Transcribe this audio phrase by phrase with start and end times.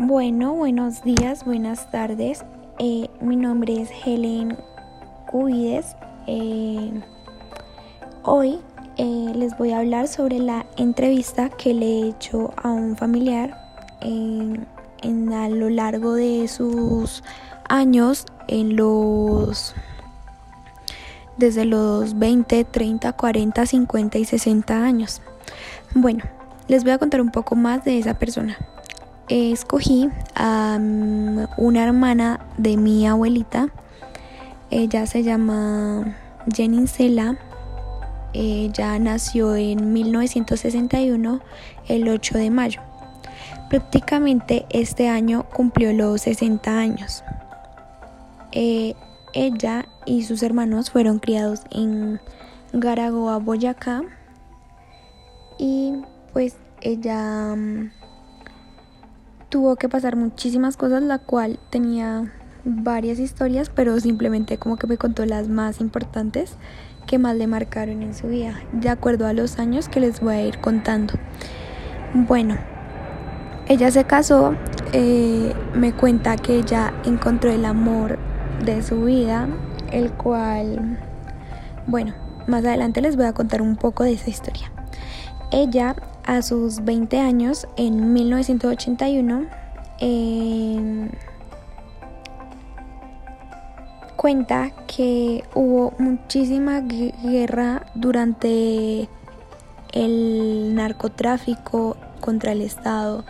[0.00, 2.44] Bueno, buenos días, buenas tardes.
[2.78, 4.56] Eh, mi nombre es Helen
[5.26, 5.96] Cuides.
[6.28, 6.92] Eh,
[8.22, 8.60] hoy
[8.96, 13.58] eh, les voy a hablar sobre la entrevista que le he hecho a un familiar
[14.00, 17.24] en, a lo largo de sus
[17.68, 19.74] años, en los
[21.38, 25.22] desde los 20, 30, 40, 50 y 60 años.
[25.92, 26.22] Bueno,
[26.68, 28.56] les voy a contar un poco más de esa persona
[29.28, 33.68] escogí a mm, una hermana de mi abuelita.
[34.70, 36.16] Ella se llama
[36.54, 37.38] Jenny Cela.
[38.32, 41.40] Ella nació en 1961,
[41.88, 42.80] el 8 de mayo.
[43.70, 47.22] Prácticamente este año cumplió los 60 años.
[48.52, 48.94] Eh,
[49.34, 52.20] ella y sus hermanos fueron criados en
[52.72, 54.02] Garagoa, Boyacá.
[55.58, 55.94] Y
[56.32, 57.90] pues ella mm,
[59.48, 62.32] tuvo que pasar muchísimas cosas, la cual tenía
[62.64, 66.56] varias historias, pero simplemente como que me contó las más importantes
[67.06, 70.34] que más le marcaron en su vida, de acuerdo a los años que les voy
[70.34, 71.14] a ir contando.
[72.12, 72.56] Bueno,
[73.66, 74.54] ella se casó,
[74.92, 78.18] eh, me cuenta que ella encontró el amor
[78.64, 79.48] de su vida,
[79.90, 80.98] el cual,
[81.86, 82.14] bueno,
[82.46, 84.70] más adelante les voy a contar un poco de esa historia.
[85.50, 85.96] Ella
[86.28, 89.46] a sus 20 años, en 1981,
[89.98, 91.08] em,
[94.14, 99.08] cuenta que hubo muchísima guerra durante
[99.92, 103.24] el narcotráfico contra el Estado,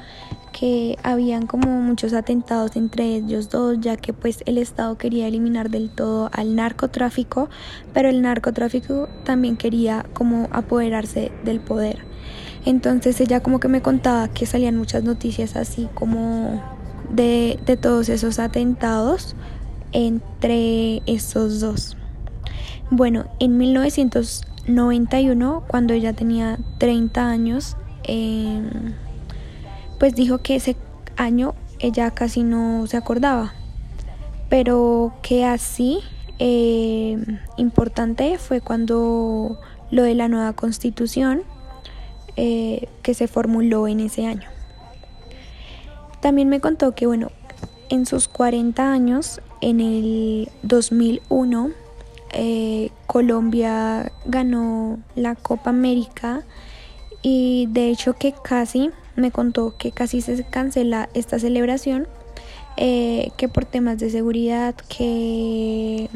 [0.50, 5.70] que habían como muchos atentados entre ellos dos, ya que pues el Estado quería eliminar
[5.70, 7.48] del todo al narcotráfico,
[7.94, 12.07] pero el narcotráfico también quería como apoderarse del poder.
[12.68, 16.62] Entonces ella como que me contaba que salían muchas noticias así como
[17.08, 19.34] de, todos esos atentados
[19.92, 21.96] entre esos dos.
[22.90, 28.92] Bueno, en 1991, cuando ella tenía 30 años, em,
[29.98, 30.76] pues dijo que ese
[31.16, 33.54] año ella casi no se acordaba,
[34.50, 36.00] pero que así
[36.38, 39.58] em, importante fue cuando
[39.90, 41.44] lo de la nueva constitución
[42.40, 44.48] eh, que se formuló en ese año.
[46.20, 47.32] También me contó que, bueno,
[47.88, 51.72] en sus 40 años, en el 2001,
[52.32, 56.44] eh, Colombia ganó la Copa América
[57.22, 62.06] y de hecho que casi, me contó que casi se cancela esta celebración,
[62.76, 66.08] eh, que por temas de seguridad que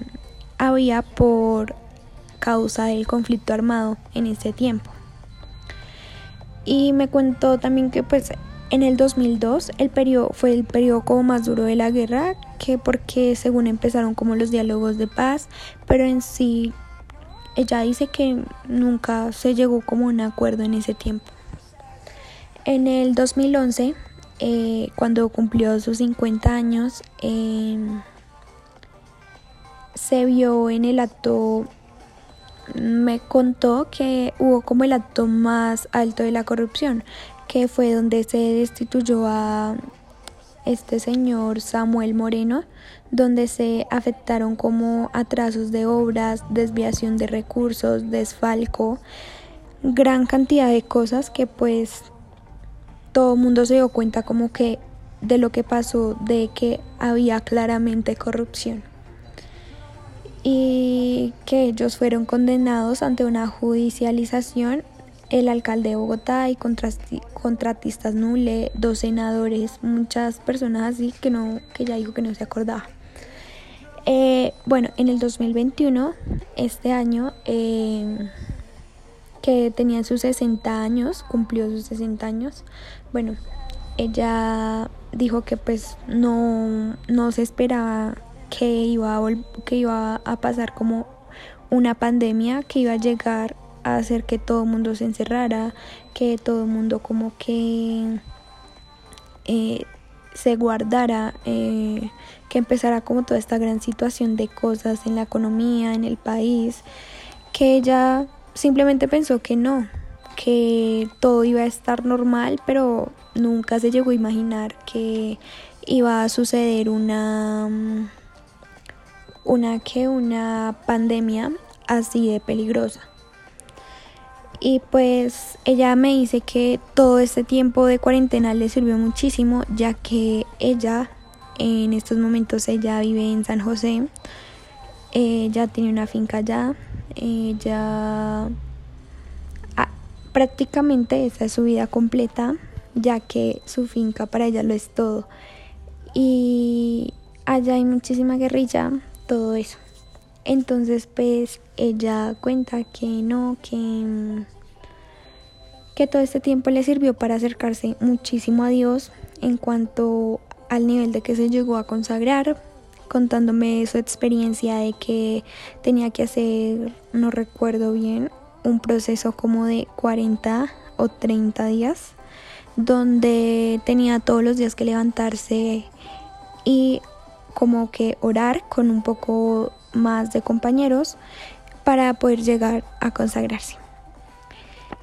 [0.57, 1.75] había por
[2.39, 4.92] causa del conflicto armado en ese tiempo.
[6.65, 8.33] Y me contó también que pues
[8.71, 12.79] en el 2002 el periodo fue el periodo como más duro de la guerra, que
[12.79, 15.49] porque según empezaron como los diálogos de paz,
[15.87, 16.73] pero en sí
[17.55, 21.27] ella dice que nunca se llegó como a un acuerdo en ese tiempo.
[22.65, 23.95] En el 2011,
[24.39, 28.01] eh, cuando cumplió sus 50 años, em,
[29.95, 31.67] se vio en el acto
[32.75, 37.05] me contó que hubo como el acto más alto de la corrupción,
[37.49, 39.77] que fue donde se destituyó a
[40.65, 42.65] este señor Samuel Moreno,
[43.11, 48.99] donde se afectaron como atrasos de obras, desviación de recursos, desfalco,
[49.83, 52.05] gran cantidad de cosas que pues
[53.13, 54.79] todo el mundo se dio cuenta como que
[55.21, 58.92] de lo que pasó, de que había claramente corrupción
[60.43, 64.83] y que ellos fueron condenados ante una judicialización
[65.33, 71.87] el alcalde de Bogotá y contratistas nule, dos senadores, muchas personas así que no que
[71.87, 72.85] ya dijo que no se acordaba.
[74.05, 76.13] Eh, bueno, en el 2021,
[76.57, 78.31] este año, eh,
[79.41, 82.65] que tenía sus 60 años, cumplió sus 60 años,
[83.13, 83.37] bueno,
[83.97, 88.17] ella dijo que pues no, no se esperaba
[88.57, 89.21] que iba a,
[89.65, 91.07] que iba a pasar como
[91.71, 95.75] una pandemia que iba a llegar a hacer que todo el mundo se encerrara,
[96.13, 98.21] que todo el mundo como que
[99.47, 99.85] eh,
[100.35, 102.11] se guardara, eh,
[102.49, 106.83] que empezara como toda esta gran situación de cosas en la economía, en el país,
[107.53, 109.89] que ella simplemente pensó que no,
[110.37, 115.39] que todo iba a estar normal, pero nunca se llegó a imaginar que
[115.87, 118.11] iba a suceder una
[119.45, 121.53] una que una pandemia
[121.87, 123.01] así de peligrosa.
[124.61, 129.93] Y pues ella me dice que todo este tiempo de cuarentena le sirvió muchísimo, ya
[129.93, 131.11] que ella
[131.59, 134.07] en estos momentos ella vive en San José,
[135.11, 136.75] ella tiene una finca allá,
[137.17, 138.47] ella
[139.77, 139.89] ah,
[140.33, 142.55] prácticamente esa es su vida completa,
[142.95, 145.29] ya que su finca para ella lo es todo.
[146.15, 147.15] Y
[147.47, 148.93] allá hay muchísima guerrilla,
[149.27, 149.79] todo eso.
[150.45, 154.45] Entonces, pues ella cuenta que no, que,
[155.95, 161.13] que todo este tiempo le sirvió para acercarse muchísimo a Dios en cuanto al nivel
[161.13, 162.61] de que se llegó a consagrar,
[163.09, 165.45] contándome su experiencia de que
[165.83, 168.31] tenía que hacer, no recuerdo bien,
[168.65, 172.13] un proceso como de 40 o 30 días,
[172.77, 175.85] donde tenía todos los días que levantarse
[176.65, 177.03] y
[177.55, 181.17] como que orar con un poco más de compañeros
[181.85, 183.77] para poder llegar a consagrarse.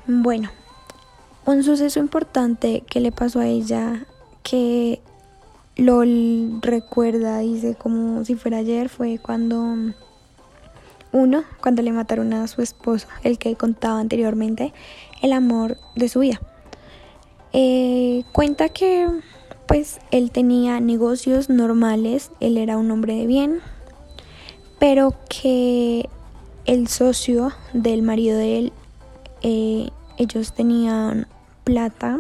[0.08, 0.50] Bueno,
[1.46, 4.06] un suceso importante que le pasó a ella
[4.44, 5.02] que
[5.76, 6.04] lo
[6.62, 9.76] recuerda, dice como si fuera ayer, fue cuando
[11.12, 14.74] uno, cuando le mataron a su esposo, el que contaba anteriormente,
[15.22, 16.40] el amor de su vida.
[17.54, 19.08] Eh, cuenta que
[19.70, 23.60] pues él tenía negocios normales, él era un hombre de bien,
[24.80, 26.10] pero que
[26.66, 28.74] el socio del marido de él,
[29.44, 31.28] eh, ellos tenían
[31.66, 32.20] plata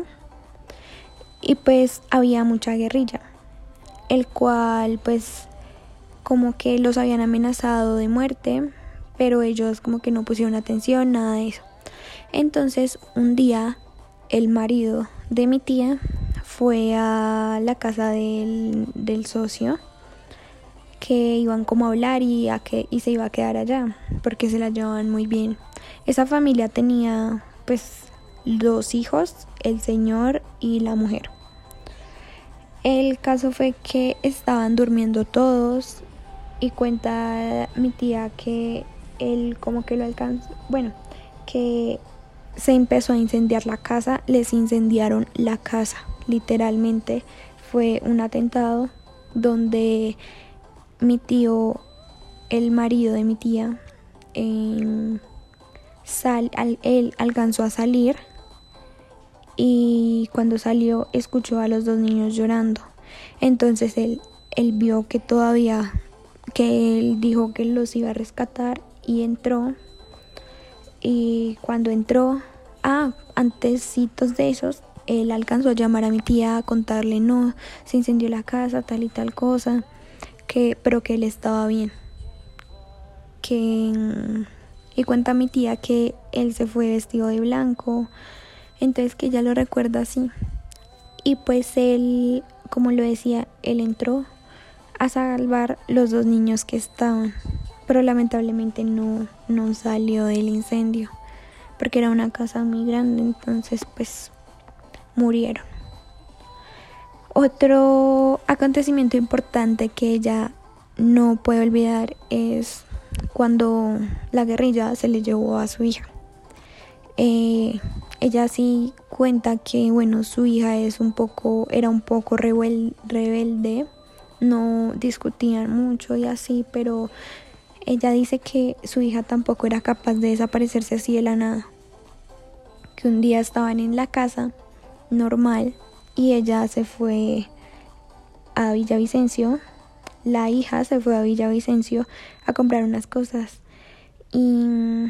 [1.41, 3.21] y pues había mucha guerrilla,
[4.09, 5.47] el cual pues
[6.21, 8.69] como que los habían amenazado de muerte,
[9.17, 11.63] pero ellos como que no pusieron atención, nada de eso.
[12.31, 13.79] Entonces un día
[14.29, 15.99] el marido de mi tía
[16.59, 19.79] fue a la casa del, del socio
[20.99, 24.49] que iban como a hablar y, a que, y se iba a quedar allá porque
[24.49, 25.55] se la llevaban muy bien.
[26.05, 28.09] Esa familia tenía pues
[28.43, 31.29] dos hijos, el señor y la mujer.
[32.83, 36.03] El caso fue que estaban durmiendo todos
[36.59, 38.83] y cuenta mi tía que
[39.19, 40.91] él como que lo alcanzó, bueno,
[41.45, 42.01] que
[42.57, 47.23] se empezó a incendiar la casa, les incendiaron la casa, literalmente
[47.71, 48.89] fue un atentado
[49.33, 50.15] donde
[50.99, 51.81] mi tío,
[52.49, 53.79] el marido de mi tía,
[56.03, 56.51] sal,
[56.83, 58.15] él alcanzó a salir
[59.55, 62.81] y cuando salió escuchó a los dos niños llorando.
[63.41, 64.21] Entonces él,
[64.55, 66.01] él vio que todavía,
[66.53, 69.73] que él dijo que los iba a rescatar y entró.
[71.01, 72.41] Y cuando entró,
[72.83, 77.97] ah, antesitos de esos, él alcanzó a llamar a mi tía a contarle, no, se
[77.97, 79.83] incendió la casa, tal y tal cosa
[80.45, 81.91] que, pero que él estaba bien.
[83.41, 84.45] Que,
[84.95, 88.07] y cuenta mi tía que él se fue vestido de blanco,
[88.79, 90.29] entonces que ella lo recuerda así.
[91.23, 94.25] Y pues él, como lo decía, él entró
[94.99, 97.33] a salvar los dos niños que estaban,
[97.87, 101.09] pero lamentablemente no, no salió del incendio,
[101.79, 104.31] porque era una casa muy grande, entonces pues
[105.19, 105.65] murieron.
[107.33, 110.51] Otro acontecimiento importante que ella
[110.97, 112.83] no puede olvidar es
[113.33, 113.97] cuando
[114.31, 116.09] la guerrilla se le llevó a su hija.
[117.17, 117.79] Eh,
[118.21, 123.87] ella sí cuenta que bueno su hija es un poco era un poco rebelde
[124.39, 127.09] no discutían mucho y así pero
[127.85, 131.67] ella dice que su hija tampoco era capaz de desaparecerse así de la nada
[132.95, 134.51] que un día estaban en la casa
[135.09, 135.73] normal
[136.15, 137.47] y ella se fue
[138.55, 139.59] a Villavicencio.
[140.25, 142.07] La hija se fue a Villavicencio
[142.45, 143.59] a comprar unas cosas.
[144.31, 145.07] Y,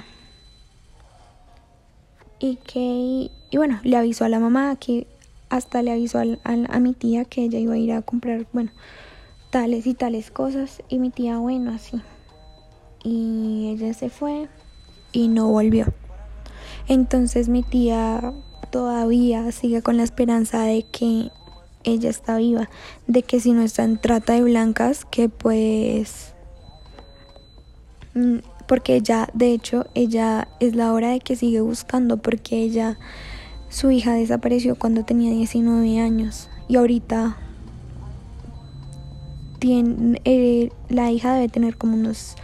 [2.39, 5.07] y que y bueno le avisó a la mamá que
[5.49, 8.71] hasta le avisó a, a, mi tía que ella iba a ir a comprar bueno
[9.49, 10.83] tales y tales cosas.
[10.89, 12.01] Y mi tía bueno así.
[13.03, 14.47] Y ella se fue
[15.11, 15.87] y no volvió.
[16.87, 18.33] Entonces mi tía
[18.71, 21.31] todavía sigue con la esperanza de que
[21.83, 22.69] ella está viva,
[23.07, 26.33] de que si no está en trata de blancas, que pues...
[28.13, 32.99] Mm, porque ya, de hecho, ella es la hora de que sigue buscando, porque ella,
[33.69, 37.37] su hija desapareció cuando tenía 19 años y ahorita
[39.57, 42.35] tiene, eh, la hija debe tener como unos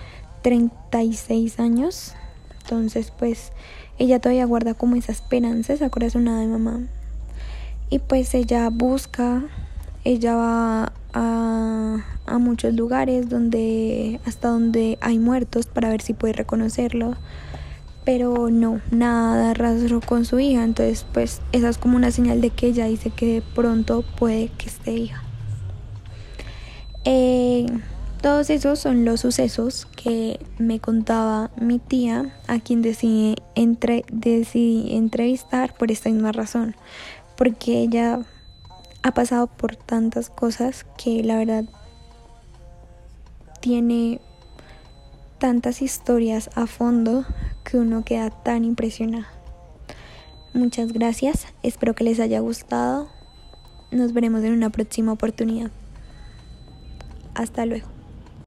[0.41, 2.13] 36 años,
[2.61, 3.51] entonces pues
[3.97, 6.81] ella todavía guarda como esa esperanza, esa corazonada de mamá.
[7.89, 9.43] Y pues ella busca,
[10.03, 12.01] ella va a,
[12.39, 17.15] muchos lugares donde hasta donde hay muertos para ver si puede reconocerlo.
[18.03, 22.51] pero no, nada rastro con su hija, entonces pues esa es como una señal de
[22.51, 25.23] que ella dice que pronto puede que esté hija.
[27.03, 27.65] Eh,
[28.25, 34.95] todos esos son los sucesos que me contaba mi tía, a quien decidí, entre, decidí
[34.95, 36.75] entrevistar por esta misma razón,
[37.37, 38.21] porque ella
[39.03, 41.65] ha pasado por tantas cosas que la verdad
[43.61, 44.19] tiene
[45.37, 47.25] tantas historias a fondo
[47.63, 49.27] que uno queda tan impresionado.
[50.55, 53.07] Muchas gracias, espero que les haya gustado.
[53.91, 55.69] Nos veremos en una próxima oportunidad.
[57.35, 57.94] Hasta luego.